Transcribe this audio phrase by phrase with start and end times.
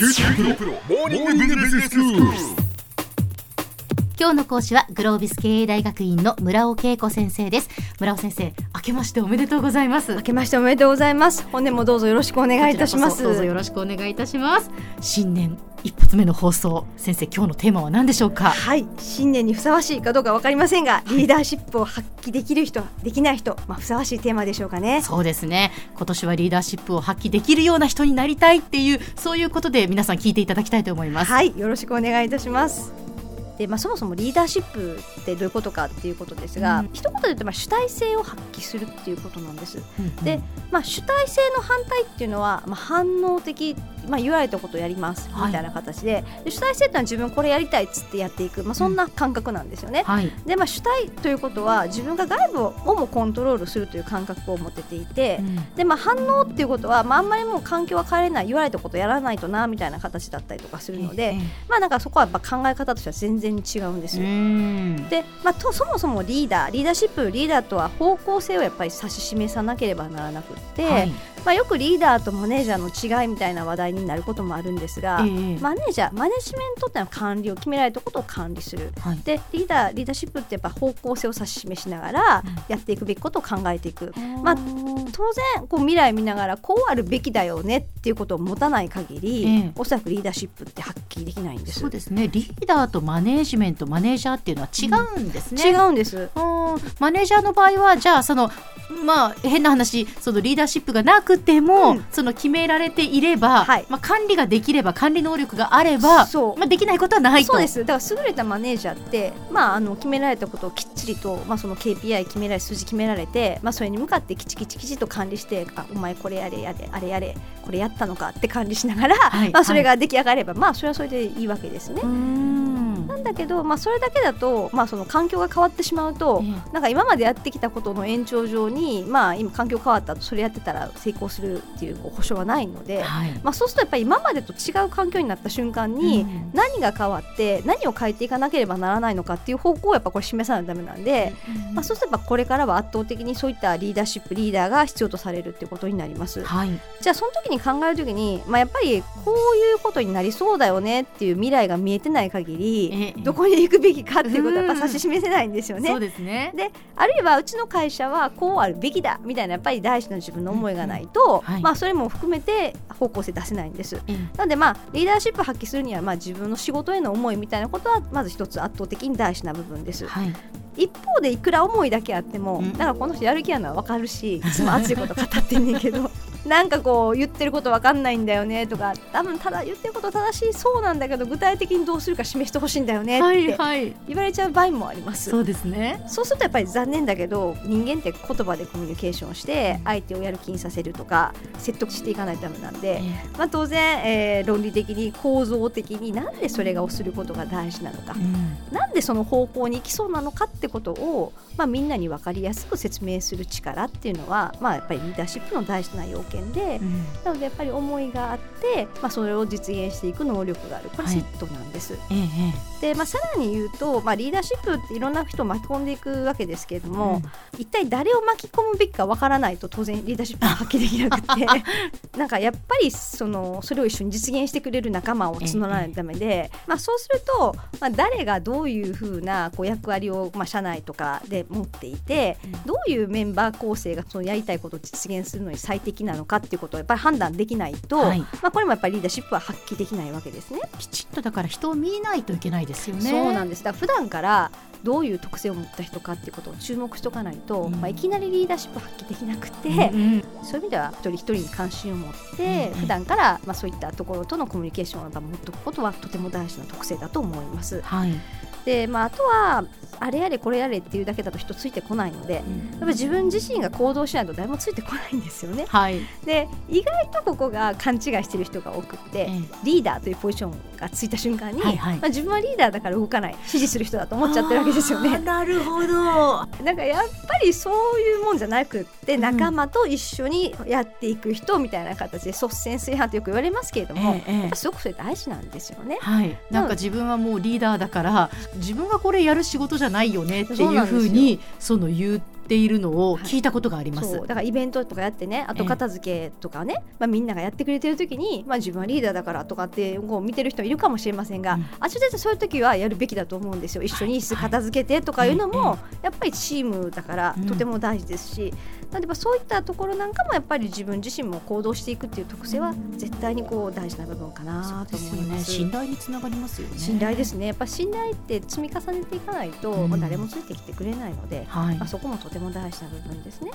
[0.00, 2.59] QT プロ,プロモーニングビジネススクール。
[4.20, 7.70] 今日の講師はグロービス経営大学院の村尾恵子先生です。
[7.98, 10.14] 村尾先生明けましておめでとうございます。
[10.14, 11.48] 明けましておめでとうございます。
[11.50, 13.22] 本年もどうぞよろしくお願いいたします。
[13.22, 14.70] どうぞよろしくお願いいたします。
[15.00, 18.50] 新年一発目の放送先生今日のテーマは何でしょうか？
[18.50, 18.86] はい。
[18.98, 23.56] 新年にふさわしいかどうかわかりませんがリーダーシップを発揮できる人できない人。
[23.68, 25.00] まあふさわしいテーマでしょうかね。
[25.00, 25.72] そうですね。
[25.96, 31.32] 今年はリーダーシップを発揮できるような人になりたいっていうそういうことで皆さん聞いていただきたいと思います。
[31.32, 31.58] はい。
[31.58, 32.92] よろしくお願いいたします
[33.60, 39.82] でまあ、そもそもリーダーシップってどういうことかっていうことですが、うん、一言で言うとまあ主体性を発揮するっていうことなんです。
[39.98, 43.76] うんうん、で、まあ、主体性の反対っていうのは、まあ、反応的
[44.08, 46.14] まあ、言われたことをやりますみたいな形で。
[46.14, 50.00] はい、で主体性っていうのは自分これやりたいっつってやっていく、まあ、そんな感覚なんですよね。
[50.00, 61.36] うんはい、で、まあ、主体ということは自分が外部をもコントロールするという感覚を持ってていて、うん、でまあ、反応っていうことは、まあ、あんまりもう環境は変えれない言われたことやらないとなみたいな形だったりとかするので、
[61.68, 64.24] まあ、なんかそこはやっぱ考え方としては全然違うんですよ。
[65.08, 71.12] で、まあ、とそもそもリーダーリーダーシップリーダーとは方向性をやっぱり指し示さなければならなくて、はい、
[71.44, 84.56] まあ、よくリーダーとマネージャーの違いみたいな話題になることもあるんですが、えー、マネージャーマネジメントってのは管理を決められたことを管理する、はい、でリーダーリーダーシップってやっぱ方向性を指し示しながらやっていくべきことを考えていく、うん、まあ、
[85.12, 91.80] 当然こう未来見ながらこうあるべきだよねっていうことを持たない限り、えー、おそらくリーダーシップって発揮できないんです。
[91.80, 92.28] そうですね。
[92.28, 96.30] リーダーとマネージメントマネージャーっていうのは違うんですね、うん、違うんです。
[96.98, 98.50] マネージャーの場合はじゃあその
[99.04, 107.52] まあ変な話そのリーダーシップがなくても、うん、その決められていれば、はい、まあ、管理ができれば管理能力があればまあ、できないことはないと。
[107.52, 107.84] そうです。
[107.84, 122.02] だから優れたマネージャーって、まあ、あの決められたことをきっちりと、まあ、その KPI 決められ数字決められて、まあ、それに向かってきちきちきちと管理してあお前これやれやれあれやれこれやったのかって管理しながら、はい、まあ、それが出来上がれば、はい、まあそれはそれでいいわけですね。
[123.10, 141.32] なんだけど、まあ、それだけだと、まあ、その環境が変わってしまうと、なんか今までやってきたことの延長上に、まあ、今環境変わったとそれやってたら成功するっていう保証はないので、はい、まあ、そうするとやっぱり今までと違う環境になった瞬間に何が変わって何を変えていかなければならないのかっていう方向をやっぱこれ示さないとだめなんで、
[141.72, 146.44] まあ、そうすればこれからは圧倒的にそういったリーダーシップリーダーが必要とされるっていうことになります。
[146.44, 146.70] はい、
[147.00, 155.88] じゃあその時に考える時に、まあ、やっぱりこういうことになりそうだよねっていう未来が見えてない限り どこに行くべきかっていうことはやっぱ指し示せないんですよね。
[155.88, 156.52] そうですね。
[156.54, 163.96] であるいはうちの会社はこうあるべきだみたいなやっぱり大事な自分の思いがないと、はい、まあ、それも含めて方向性出せないんです。
[163.96, 170.06] うん、なのでまあリーダーシップ発揮するにはまあ自分の仕事への思いみたいなことはまず一つ圧倒的に大事な部分です。
[170.06, 170.32] はい。
[170.76, 176.10] 一方でいくら思いだけあっても、うん、だからこの人やる気あるのは分かるしいつも熱いこと語ってんねんけど
[176.50, 183.56] なんかこう言ってること分かんないんだよねとか多分ただ言ってること正しいそうなんだけど具体的にどうするか示してほしいんだよねって
[184.08, 186.02] 言われちゃう場合もあります、そうですね。
[186.08, 193.00] そうするとやっぱり残念だけど人間って言葉でコミュニケーションして相手をやる気にさせるとか説得していかないとダメなんで、
[193.38, 210.90] まあ、当然、えー、論理的に構造的になんでそれがをすることが大事なのか、うん、なんでその方向に行きそうなのかってことを、まあ、みんなに分かりやすく説明する力っていうのは、まあ、やっぱりリーダーシップの大事な要件で、うん、なのでやっぱり思いがあって、まあ、それを実現していく能力がある。
[210.90, 211.94] これセットなんです。
[211.94, 211.98] は
[212.78, 217.22] い、でまあ、さらに言うと、まあ、リーダーシップっていろんな人を巻き込んでいくわけですけれども、
[217.54, 221.46] うん、一体誰を巻き込むべきかわからないと当然リーダーシップが発揮できなくて
[222.18, 240.60] なんかやっぱりそのそれを一緒に実現してくれる仲間を募らないためで、まあ、そうすると、まあ、誰がどういうふうなこう役割を、まあ、社内とかで持っていて、どういうメンバー構成がそのやりたいことを実現するのに最適なのかっていうことをやっぱり判断できないと、はい、まあ、これもやっぱりリーダーシップは発揮できないわけですね。
[240.78, 243.10] きちっとだから人を見ないといけないですよね。
[243.10, 244.50] そうなんですだから普段から
[244.82, 257.80] どういう特性を持った人かっていうことを注目しておかないと、うん、まあ、いきなりリーダーシップ発揮できなくて、うん、そういう意味では一人一人に関心を持って、うん、普段からまあそういったところとのコミュニケーションを持っておくことはとても大事な特性だと思います。
[257.82, 258.14] はい
[258.64, 259.64] でまあ、あとは
[260.00, 265.66] あれやれこれやれっていうだけだと人ついてこないので、うん、やっぱり自分自身が行動しないと誰もついてこないんですよね。
[265.68, 275.18] はい、で意外とここが勘違いしてる人が多くて、えリーダーというポジションがついた瞬間に、はいはい、まあ、自分はリーダーだから動かない指示する人だと思っちゃってるわけですよね。
[275.18, 275.86] なるほど。
[275.86, 285.98] なんかやっぱりそういうもんじゃなくって仲間と一緒にやっていく人みたいな形で率先炊飯とよく言われますけれども、ええ、すごくそれ大事なんですよね。
[286.00, 303.82] はい、なんか自分はもうリーダーだから自分がこれやる仕事じゃないよねっていうふうにその言っているのを聞いたことがあります、はい、だからイベントとかやってね後片付けとかね、えまあ、みんながやってくれてる時に、まあ、自分はリーダーだからとかってこう見てる人いるかもしれませんが、うん、あちらでそういう時はやるべきだと思うんですよ。
[303.82, 308.52] 一緒に椅子片付けてとかいうのも、やっぱりチームだからとても大事ですし、
[308.92, 315.44] 例えばそういったところなんかもやっぱり自分自身も行動していくっていう特性は絶対にこう大事な部分かなと思います。
[315.44, 316.78] すね、信頼につながりますよね。
[316.78, 317.46] 信頼ですね。
[317.46, 323.52] やっぱ信頼って積み重ねていかないと、うん、まあ誰もついてきてくれないので、はい、まあそこもとても大事な部分ですね。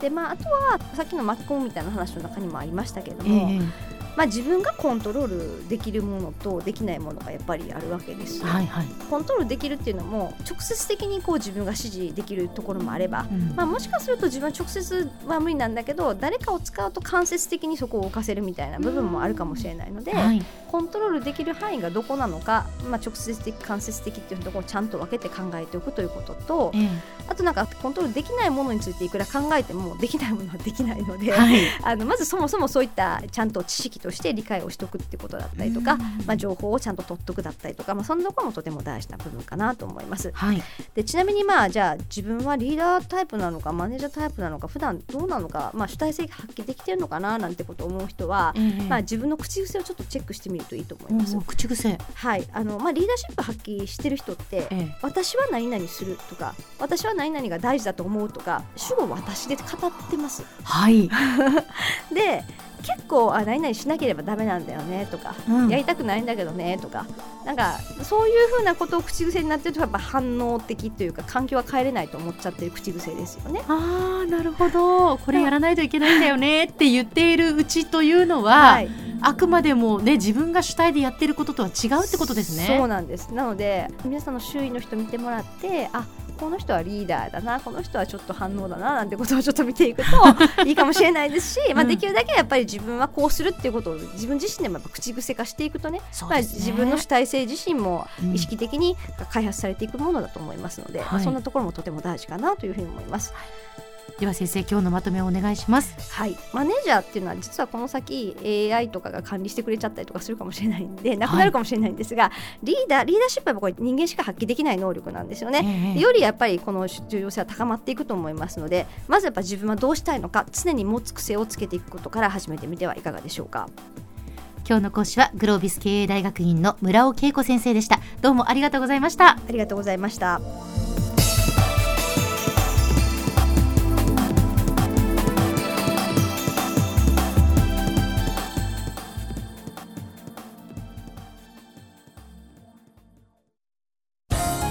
[0.00, 3.50] でまああとはさっきの巻き込むみたいな話の中にもありましたけれども。
[3.50, 26.88] えーまあ、自分がコントロールできるものとできないものがやっぱりあるわけですよ、はいはい、コントロールできるっていうのも直接的にこう自分が指示できるところもあれば、うん、まあ、もしかすると自分は直接は無理なんだけど誰かを使うと間接的にそこを置かせるみたいな部分もあるかもしれないので、はい、コントロールできる範囲がどこなのか、まあ、直接的間接的っていうところをちゃんと分けて考えておくということと、え。
[27.28, 35.96] あとなんかコントロールできないものについていくら考えてもできないものはできないので、はい、あのまずそもそもそういったちゃんと知識として理解をしておくってことだったりとか、
[36.26, 40.30] まあ、情報をちゃんと取っとくだったりとか、まあ、そんなところもとても大事な部分かなと思います。
[40.34, 40.62] はい、
[40.94, 51.36] でちなみにまあじゃあ自分はリーダータイプなのかマネージャータイプなのか普段どうなのか、まあ、主体性が発揮できてるのかななんてことを思う人は、えー、まあ、自分の口癖をちょっとチェックしてみるといいと思います。
[51.46, 51.98] 口癖。
[52.14, 52.46] はい。
[52.52, 60.44] あの、まあ、リーダーシップ発揮してる人って、えー、私は何々するとか私は何々が大事だと思うとか主語私で語ってます。
[60.62, 61.08] はい。
[62.12, 62.44] で
[62.82, 67.06] 結構あ何々しなければだめなんだよねとか、うん、やりたくないんだけどねとか
[67.44, 73.62] なんかそういうふうなことを口癖になってるとやっぱ反応的というか環境は変えれないと思っちゃってる口癖ですよね。
[73.68, 78.88] あなるほどこれやらないといけないんだよねって言っているうちというのは、はい、
[79.20, 82.66] あくまでも、ね、自分が主体でやってることとは違うってことですね。
[82.78, 86.06] そうなんですなので皆さんの周囲の人見てもらってあ
[86.38, 90.02] この人はリーダーだなこの人はちょっと反応だななんてことをちょっと見ていく
[90.56, 98.96] と いいかもしれないですし、まあ、できるだけやっぱり自分はこうするっていうことを自分自身でもやっぱ口癖化していくとね、ね、まあ、自分の主体性自身も意識的に
[99.30, 103.32] 開発されていくものだと思いますので、うん、まあ、そんなところもとても大事かなというふうに思います。
[103.34, 103.40] は
[103.84, 103.87] い
[104.18, 106.12] では先生今日のまとめをお願いします。
[106.12, 106.36] はい。
[106.52, 108.36] マネージャーっていうのは実はこの先
[108.72, 112.32] AI とかが管理してくれちゃったりとかするかもしれないんでなくなるかもしれないんですが、は
[112.62, 123.68] い、リーダーリーダーシップはこれ人間しか発揮できない能力なんですよね、えー、よりやっぱりこの重要性は高まっていくと思いますのでまずやっぱ自分はどうしたいのか常に持つ癖をつけていくことから始めてみてはいかがでしょうか。
[124.68, 128.00] 今日の講師はグロービス経営大学院の村尾恵子先生でした。
[128.20, 129.30] どうもありがとうございました。
[129.30, 130.42] ありがとうございました